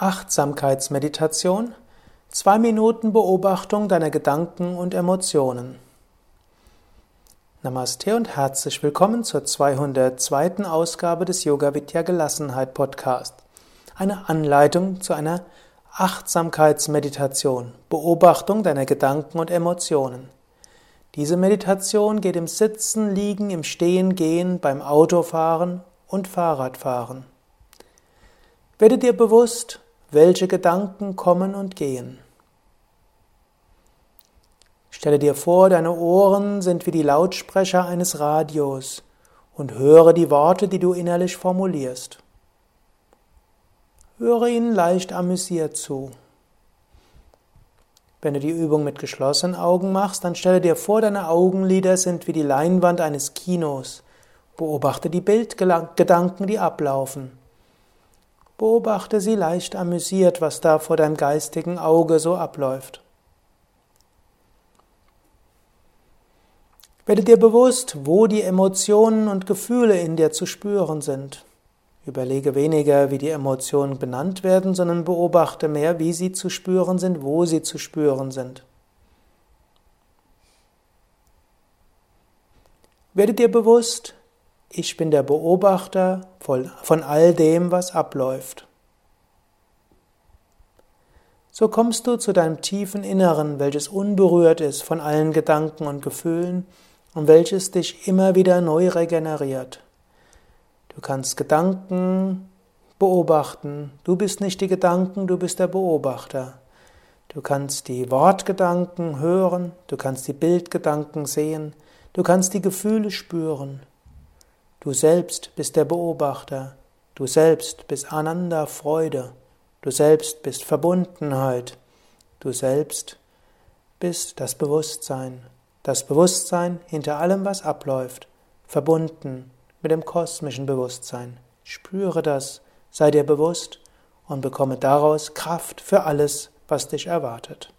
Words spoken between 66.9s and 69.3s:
Werde dir bewusst, wo die Emotionen